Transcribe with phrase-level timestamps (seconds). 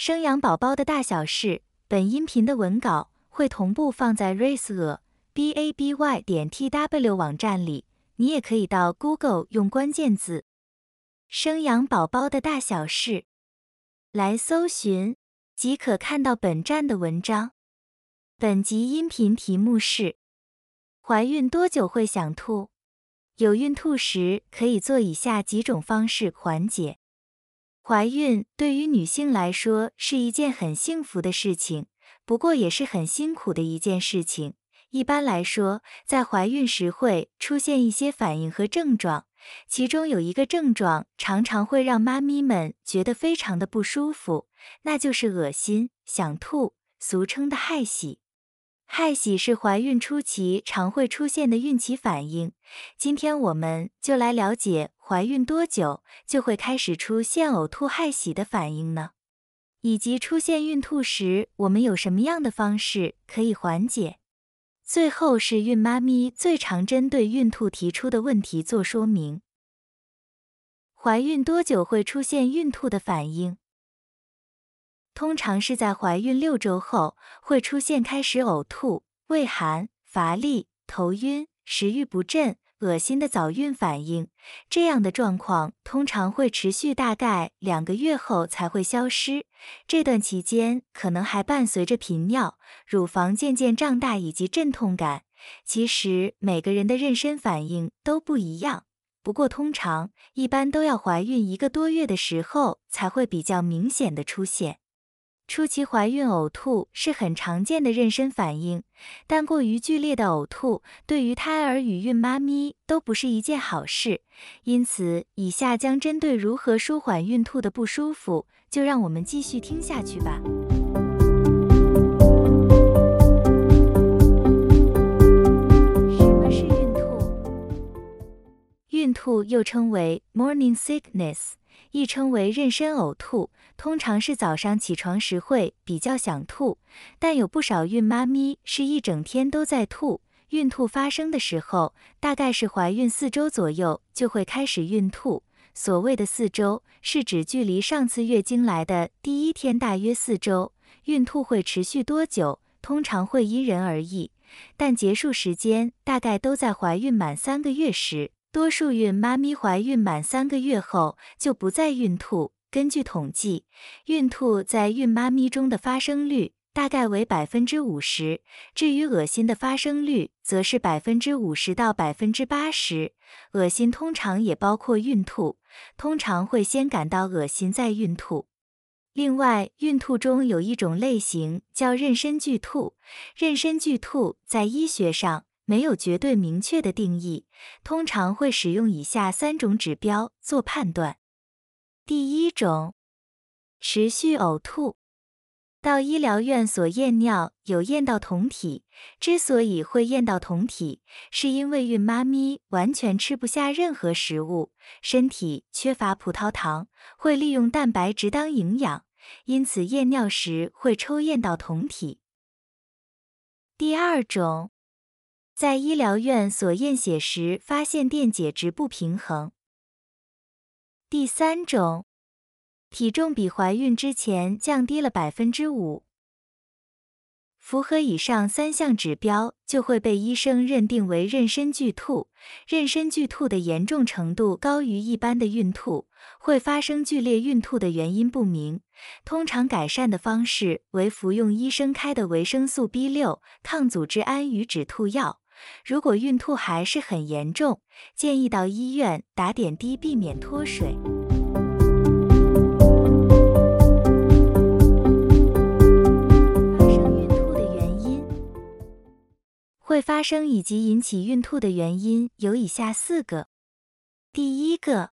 [0.00, 5.00] 生养宝宝的大小事，本音频的文稿会同步放在 raise a
[5.34, 10.44] baby 点 t w 网站里，你也可以到 Google 用关键字
[11.26, 13.24] “生养宝宝的大小事”
[14.14, 15.16] 来搜寻，
[15.56, 17.50] 即可看到本站的文章。
[18.38, 20.16] 本集音频题目是：
[21.00, 22.70] 怀孕多久会想吐？
[23.38, 27.00] 有孕吐时可以做以下几种方式缓解。
[27.88, 31.86] 怀孕对于女性来说是一件很幸福的事情，
[32.26, 34.52] 不过也是很辛苦的一件事情。
[34.90, 39.24] 一般来说，在怀孕时会出现一些反应和症状，
[39.66, 44.48] 其中有一个症状常常会让妈咪们觉得非常的不舒服，
[44.82, 48.18] 那就是恶心、想吐，俗称的害喜。
[48.90, 52.52] 害喜是怀孕初期常会出现的孕期反应。
[52.98, 59.12] 今天我们就来了解怀孕多久就会开始出现呕吐、害喜的反应呢？
[59.80, 64.18] 以及出现孕吐时，我们有什么样的方式可以缓解？
[64.84, 69.40] 最后是孕妈咪最常针对孕吐提出的问题做说明。
[70.94, 73.56] 怀孕多久会出现孕吐的反应？
[75.14, 84.28] 通常是在怀孕六周后会出现开始呕吐、畏寒、乏力、头晕、食欲不振、恶心的早孕反应。
[84.70, 89.46] 这样的状况通常会持续大概两个月后才会消失。
[89.86, 95.22] 这段期间可能还伴随着频尿、乳房渐渐胀大以及阵痛感。
[95.64, 98.84] 其实每个人的妊娠反应都不一样，
[99.22, 104.78] 不过通常一般都要怀孕一个多月的时候才会比较明显的出现。
[105.48, 108.82] 初期怀孕呕吐是很常见的妊娠反应，
[109.26, 114.20] 但过于剧烈的呕吐对于胎儿与孕妈咪都不是一件好事。
[114.64, 120.38] 因此，以下将针对如何舒缓孕吐的不舒服，就让我们继续听下去吧。
[126.18, 127.00] 什么是孕吐？
[128.90, 131.52] 孕吐又称为 morning sickness，
[131.90, 133.50] 亦称为妊娠呕吐。
[133.76, 136.78] 通常是早上起床时会比较想吐，
[137.18, 140.20] 但有不少孕妈咪是一整天都在吐。
[140.50, 145.42] 孕吐发生的时候，大概是怀孕四周左右就会开始孕吐。
[145.74, 150.72] 所谓的四周，是指距离上次月经来的第一天大约四周。
[151.04, 154.32] 孕吐会持续多久，通常会因人而异，
[154.76, 158.32] 但结束时间大概都在怀孕满三个月时。
[158.50, 162.52] 多数孕妈咪怀孕满三个月后就不再孕吐。
[162.70, 163.64] 根据统计，
[164.06, 168.42] 孕吐在孕妈咪中的发生率大概为百分之五十，
[168.74, 173.14] 至于恶心的发生率则是百分之五十到百分之八十。
[173.52, 175.58] 恶心通常也包括孕吐，
[175.96, 178.48] 通常会先感到恶心再孕吐。
[179.12, 182.94] 另外，孕吐中有一种类型叫妊娠剧吐，
[183.36, 187.44] 妊娠剧吐在医学上没有绝对明确的定义，
[187.84, 191.18] 通常会使用以下三种指标做判断。
[192.06, 192.94] 第一种，
[193.78, 194.96] 持续呕吐，
[195.82, 198.86] 到医疗院所验尿有验到酮体。
[199.20, 209.04] 之所以会验到酮体，是因为孕妈咪完全吃不下任何食物，身体缺乏葡萄糖，会利用蛋白质当营养，
[209.44, 212.20] 因此验尿时会抽验到酮体。
[213.76, 214.70] 第二种，
[215.58, 219.50] 在医疗院所验血时发现电解质不平衡。
[221.10, 222.06] 第三种，
[222.90, 226.04] 体重比怀孕之前降低了百分之五，
[227.58, 232.28] 符合以上三项指标就会被医生认定为妊娠剧吐。
[232.68, 236.06] 妊娠剧吐的严重程度高于一般的孕吐，
[236.38, 238.82] 会发生剧烈孕吐的原因不明。
[239.24, 245.40] 通常改善的方式为服用医生开的维生素 B 六、抗组织胺与止吐药。
[245.84, 247.80] 如果孕吐还是很严重，
[248.14, 250.96] 建议到医院打点滴，避免脱水。
[256.78, 258.24] 发生孕吐的原因，
[259.78, 263.48] 会发生以及引起孕吐的原因有以下四个。
[264.32, 265.10] 第一个，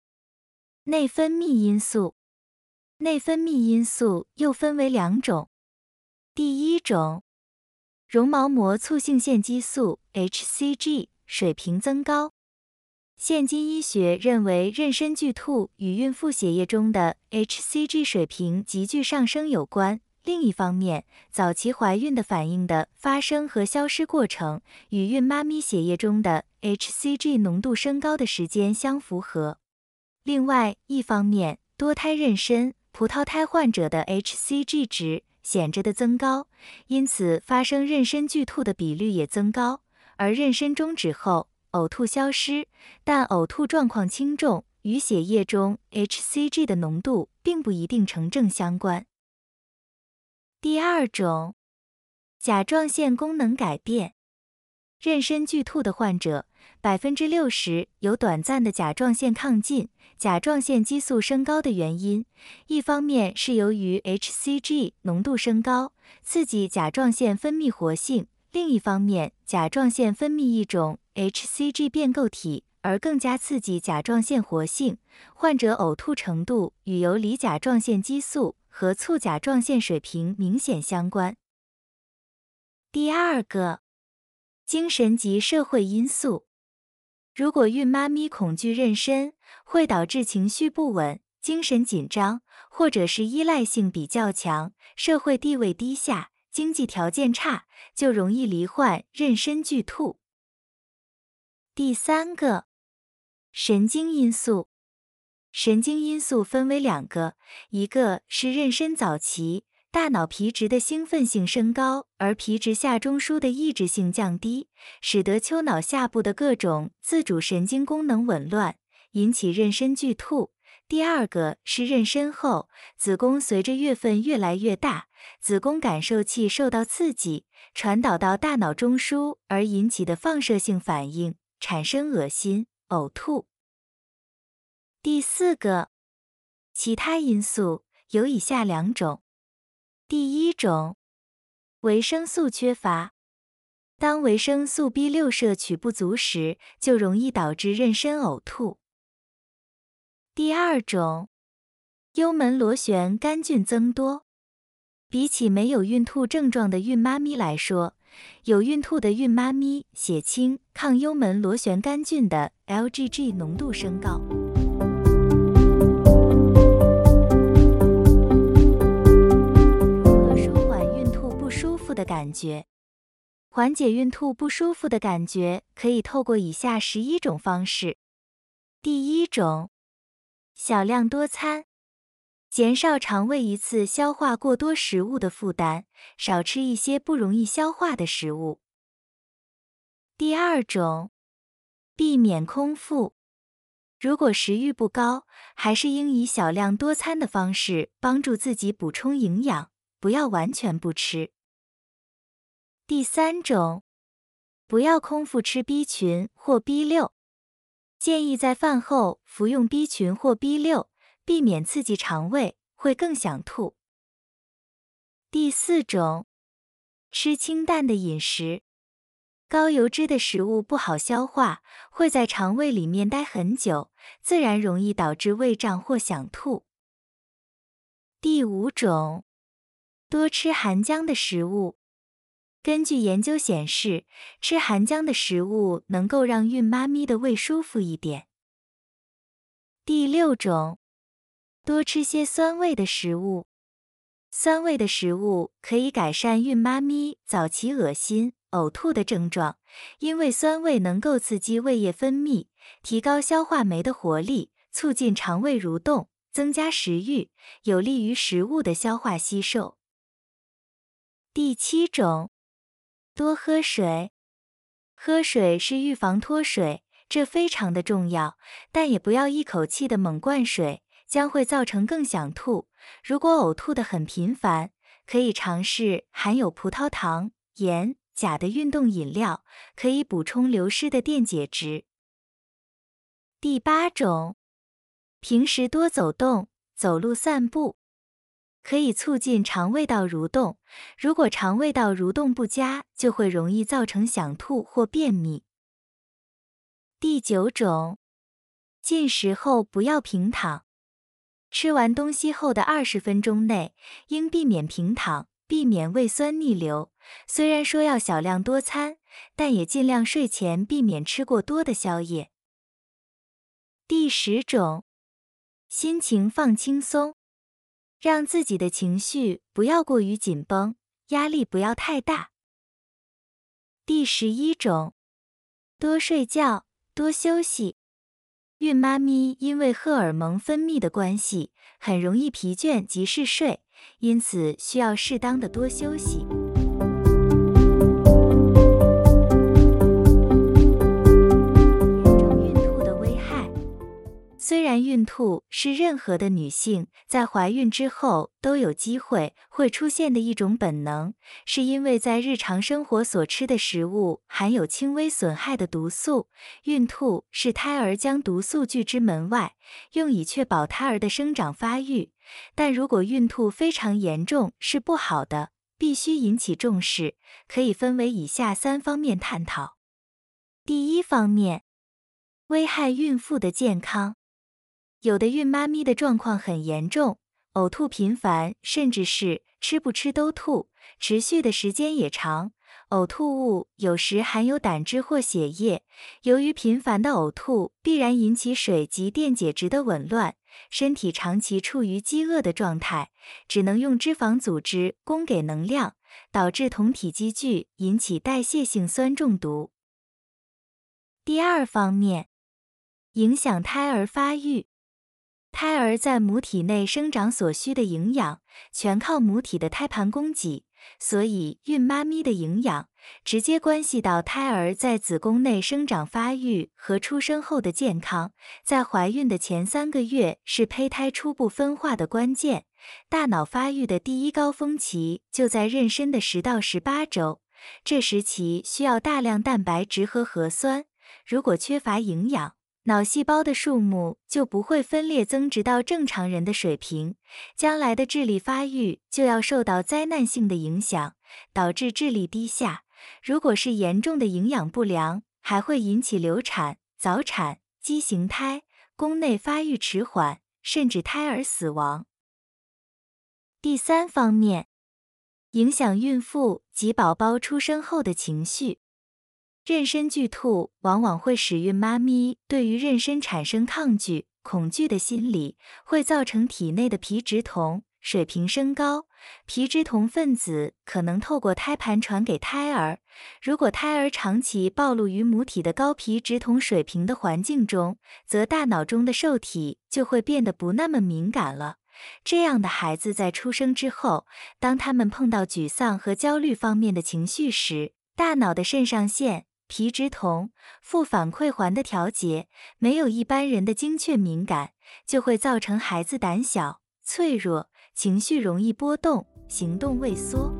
[0.84, 2.14] 内分泌因素。
[2.98, 5.50] 内分泌因素又分为两种，
[6.34, 7.22] 第一种。
[8.08, 12.32] 绒毛膜促性腺激素 （hCG） 水平增高。
[13.18, 20.00] 现今医学认为，妊娠剧吐与孕妇血液中的 hCG 水平急剧上升有关。
[20.24, 29.58] 另一方面，早期怀孕的反应的发生和消失过程与孕妈咪血液中的 hCG 浓度升高的时间相符合。
[30.24, 32.72] 另外一方面，多胎妊娠。
[32.90, 36.48] 葡萄胎患者的 hCG 值显着的增高，
[36.86, 39.82] 因此发生妊娠剧吐的比率也增高。
[40.16, 42.66] 而妊娠终止后，呕吐消失，
[43.04, 49.06] 但呕吐状况轻重与血液中 hCG 的浓度并不一定成正相关。
[50.60, 51.54] 第二种，
[52.38, 54.14] 甲状腺功能改变。
[55.00, 56.46] 妊娠剧吐的患者，
[56.80, 59.90] 百分之六十有短暂的甲状腺亢进。
[60.16, 62.24] 甲状腺激素升高的原因，
[62.68, 65.92] 一方面是由于 hCG 浓度升高，
[66.22, 74.98] 刺激甲状腺分泌活性；另一方面，甲状腺分泌一种 hCG 变构体，而更加刺激甲状腺活性。
[75.34, 81.36] 患者呕吐程度与游离甲状腺激素和促甲状腺水平明显相关。
[82.90, 83.80] 第二个。
[84.66, 86.46] 精神及社会因素，
[87.32, 89.34] 如果孕妈咪恐惧妊娠，
[89.64, 100.18] 会导致情绪不稳、精神紧张，或者是依赖性比较强、社会地位低下、经济条件差，就容易罹患妊娠剧吐。
[101.74, 102.64] 第三个，
[103.52, 104.66] 神经因素，
[105.52, 107.36] 神经因素分为两个，
[107.68, 109.66] 一个是妊娠早期。
[109.90, 114.70] 大脑皮质的兴奋性升高，而皮质下中枢的抑制性降低，
[115.02, 118.78] 使得丘脑下部的各种自主神经功能紊乱，
[119.10, 120.52] 引起妊娠剧吐。
[120.88, 125.08] 第二个是妊娠后，子宫随着月份越来越大，
[125.40, 133.46] 子宫感受器受到刺激，传导到大脑中枢而引起的放射性反应，产生恶心、呕吐。
[135.02, 135.90] 第四个，
[136.72, 139.22] 其他因素有以下两种。
[140.08, 140.96] 第一种，
[141.80, 143.14] 维生素缺乏。
[143.98, 148.78] 当维生素 B 六摄取不足时，就容易导致妊娠呕吐。
[150.34, 151.30] 第二种，
[152.12, 154.25] 幽门螺旋杆菌增多。
[155.08, 157.94] 比起没有孕吐症状的孕妈咪来说，
[158.44, 164.20] 有孕吐的孕妈咪血清抗幽门螺旋杆菌的 LGG 浓度升高。
[170.36, 172.66] 舒缓孕吐不舒服的感觉，
[173.48, 177.96] 缓解孕吐不舒服的感觉，可以透过以下十一种方式。
[178.82, 179.70] 第一种，
[180.56, 181.66] 小量多餐，
[182.56, 185.84] 减少肠胃一次消化过多食物的负担，
[186.16, 188.62] 少吃一些不容易消化的食物。
[190.16, 191.10] 第二种，
[191.94, 193.14] 避免空腹，
[194.00, 199.70] 如果食欲不高，还是应以小量多餐的方式帮助自己补充营养，
[200.00, 201.32] 不要完全不吃。
[202.86, 203.84] 第三种，
[204.66, 207.12] 不要空腹吃 B 群或 B 六，
[207.98, 210.88] 建议在饭后服用 B 群或 B 六，
[211.26, 213.76] 避免刺激肠胃，会更想吐。
[215.30, 216.26] 第四种，
[217.10, 218.62] 吃清淡的饮食，
[219.48, 223.90] 高油脂的食物不好消化，会在肠胃里面待很久，
[224.22, 226.64] 自然容易导致胃胀或想吐。
[228.20, 229.24] 第五种，
[230.08, 231.76] 多吃含浆的食物。
[232.62, 234.06] 根据研究显示，
[234.40, 238.28] 吃含浆的食物能够让孕妈咪的胃舒服一点。
[239.84, 240.78] 第六种，
[241.66, 243.44] 多吃些酸味的食物。
[244.30, 249.58] 酸味的食物可以改善孕妈咪早期恶心、呕吐的症状，
[249.98, 252.46] 因为酸味能够刺激胃液分泌，
[252.84, 257.30] 提高消化酶的活力，促进肠胃蠕动，增加食欲，
[257.64, 259.76] 有利于食物的消化吸收。
[261.34, 262.30] 第七种。
[263.16, 264.12] 多喝水，
[264.94, 268.38] 喝水是预防脱水，这非常的重要。
[268.70, 272.68] 但也不要一口气的猛灌水，将会造成更想吐。
[273.02, 274.72] 如果呕吐的很频繁，
[275.06, 279.44] 可以尝试含有葡萄糖、盐、钾的运动饮料，
[279.74, 281.84] 可以补充流失的电解质。
[283.40, 284.36] 第八种，
[285.20, 287.76] 平时多走动，走路散步。
[288.62, 290.58] 可以促进肠胃道蠕动，
[290.98, 295.44] 如果肠胃道蠕动不佳，就会容易造成想吐或便秘。
[296.98, 297.98] 第九种，
[298.82, 300.65] 进食后不要平躺，
[301.50, 303.74] 吃完东西后的二十分钟内
[304.08, 306.92] 应避免平躺，避免胃酸逆流。
[307.26, 308.98] 虽然说要小量多餐，
[309.34, 312.30] 但也尽量睡前避免吃过多的宵夜。
[313.86, 314.84] 第十种，
[315.68, 317.14] 心情放轻松。
[317.98, 320.76] 让自己的情绪不要过于紧绷，
[321.08, 322.30] 压力不要太大。
[323.86, 324.94] 第十一种，
[325.78, 327.76] 多睡觉，多休息。
[328.58, 333.60] 孕妈咪因为荷尔蒙分泌的关系，很容易疲倦及嗜睡，
[333.98, 336.26] 因此需要适当的多休息。
[345.16, 351.14] 吐是任何的女性在怀孕之后都有机会会出现的一种本能，
[351.46, 356.28] 是因为在日常生活所吃的食物含有轻微损害的毒素。
[356.64, 359.54] 孕吐是胎儿将毒素拒之门外，
[359.92, 362.12] 用以确保胎儿的生长发育。
[362.54, 367.16] 但如果孕吐非常严重，是不好的，必须引起重视。
[367.48, 369.78] 可以分为以下三方面探讨。
[370.66, 371.62] 第一方面，
[372.48, 374.16] 危害孕妇的健康。
[375.00, 377.18] 有的孕妈咪的状况很严重，
[377.52, 382.52] 呕吐频繁，甚至是吃不吃都吐，持续的时间也长。
[382.90, 385.82] 呕吐物有时含有胆汁或血液。
[386.22, 390.36] 由于频繁的呕吐，必然引起水及电解质的紊乱，
[390.70, 393.10] 身体长期处于饥饿的状态，
[393.48, 395.96] 只能用脂肪组织供给能量，
[396.30, 399.72] 导致酮体积聚，引起代谢性酸中毒。
[401.24, 402.28] 第二方面，
[403.14, 404.66] 影响胎儿发育。
[405.58, 410.66] 胎儿在母体内生长所需的营养，全靠母体的胎盘供给，
[411.00, 412.90] 所以孕妈咪的营养
[413.24, 418.32] 直接关系到胎儿在子宫内生长发育和出生后的健康。
[418.62, 422.66] 在怀孕的前三个月是胚胎初步分化的关键，
[423.08, 427.40] 大脑发育的第一高峰期就在妊娠的十到十八周，
[427.82, 430.84] 这时期需要大量蛋白质和核酸，
[431.26, 432.55] 如果缺乏营养。
[432.88, 437.16] 脑细胞的数目就不会分裂增殖到正常人的水平，
[437.56, 441.16] 将来的智力发育就要受到灾难性的影响，
[441.52, 442.84] 导致智力低下。
[443.24, 448.62] 如果是严重的营养不良，还会引起流产、早产、畸形胎、
[448.94, 452.06] 宫内发育迟缓，甚至胎儿死亡。
[453.60, 454.68] 第三方面，
[455.50, 458.78] 影响孕妇及宝宝出生后的情绪。
[459.66, 469.06] 妊娠剧吐往往会使孕妈咪对于妊娠产生抗拒、恐惧的心理，会造成体内的皮质酮水平升高。
[469.44, 473.00] 皮质酮分子可能透过胎盘传给胎儿。
[473.42, 481.78] 如果胎儿长期暴露于母体的高皮质酮水平的环境中，则大脑中的受体就会变得不那么敏感了。
[482.22, 484.26] 这样的孩子在出生之后，
[484.60, 489.46] 当他们碰到沮丧和焦虑方面的情绪时，大脑的肾上腺。
[489.68, 492.46] 皮质酮负反馈环的调节
[492.78, 494.70] 没有一般人的精确敏感，
[495.04, 500.54] 就会造成孩子胆小、脆弱，情绪容易波动，行动畏缩。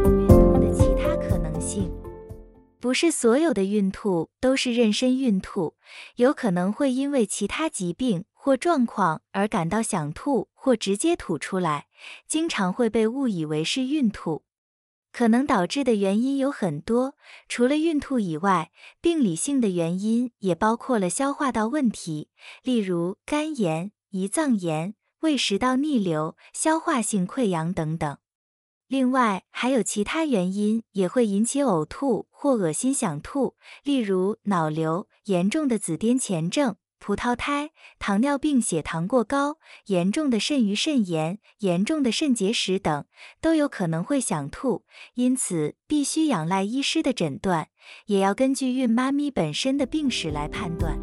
[0.00, 1.92] 孕吐的其他可能性，
[2.80, 5.74] 不是所有的孕吐都是妊娠孕吐，
[6.16, 8.24] 有可能会因为其他疾病。
[8.42, 11.88] 或状况而感到想吐或直接吐出来，
[12.26, 14.44] 经常会被误以为是孕吐。
[15.12, 17.16] 可能导致的原因有很多，
[17.50, 18.70] 除了孕吐以外，
[19.02, 22.30] 病理性的原因也包括了消化道问题，
[22.62, 28.16] 例如肝炎、胰脏炎、胃食道逆流、消化性溃疡等等。
[28.86, 36.76] 另外，还有其他原因也会引起呕吐或恶心想吐，例如脑瘤、严重的紫癜前症。
[37.00, 43.06] 葡萄胎、糖尿病、血糖过高、严重的肾盂肾炎、严重的肾结石等，
[43.40, 47.68] 都有可能会想吐，因此必须仰赖医师的诊断，
[48.06, 51.00] 也要根据孕妈咪本身的病史来判断。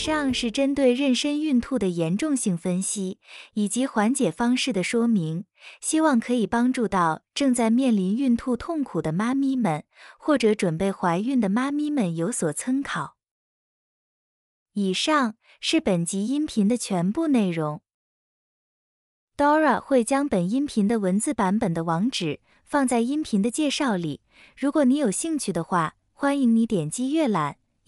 [0.00, 3.18] 上是针对妊娠孕吐的严重性分析
[3.52, 5.44] 以及缓解方式的说明，
[5.82, 9.84] 希望可以帮助到正在面临孕吐痛苦的妈咪们，
[10.18, 13.18] 或者准备怀孕的妈咪们有所参考。
[14.72, 17.82] 以上是本集音频的全部内容。
[19.36, 24.22] Dora 会将本音频的文字版本的网址放在音频的介绍里，
[24.56, 27.59] 如果你有兴趣的话，欢迎你点击阅览。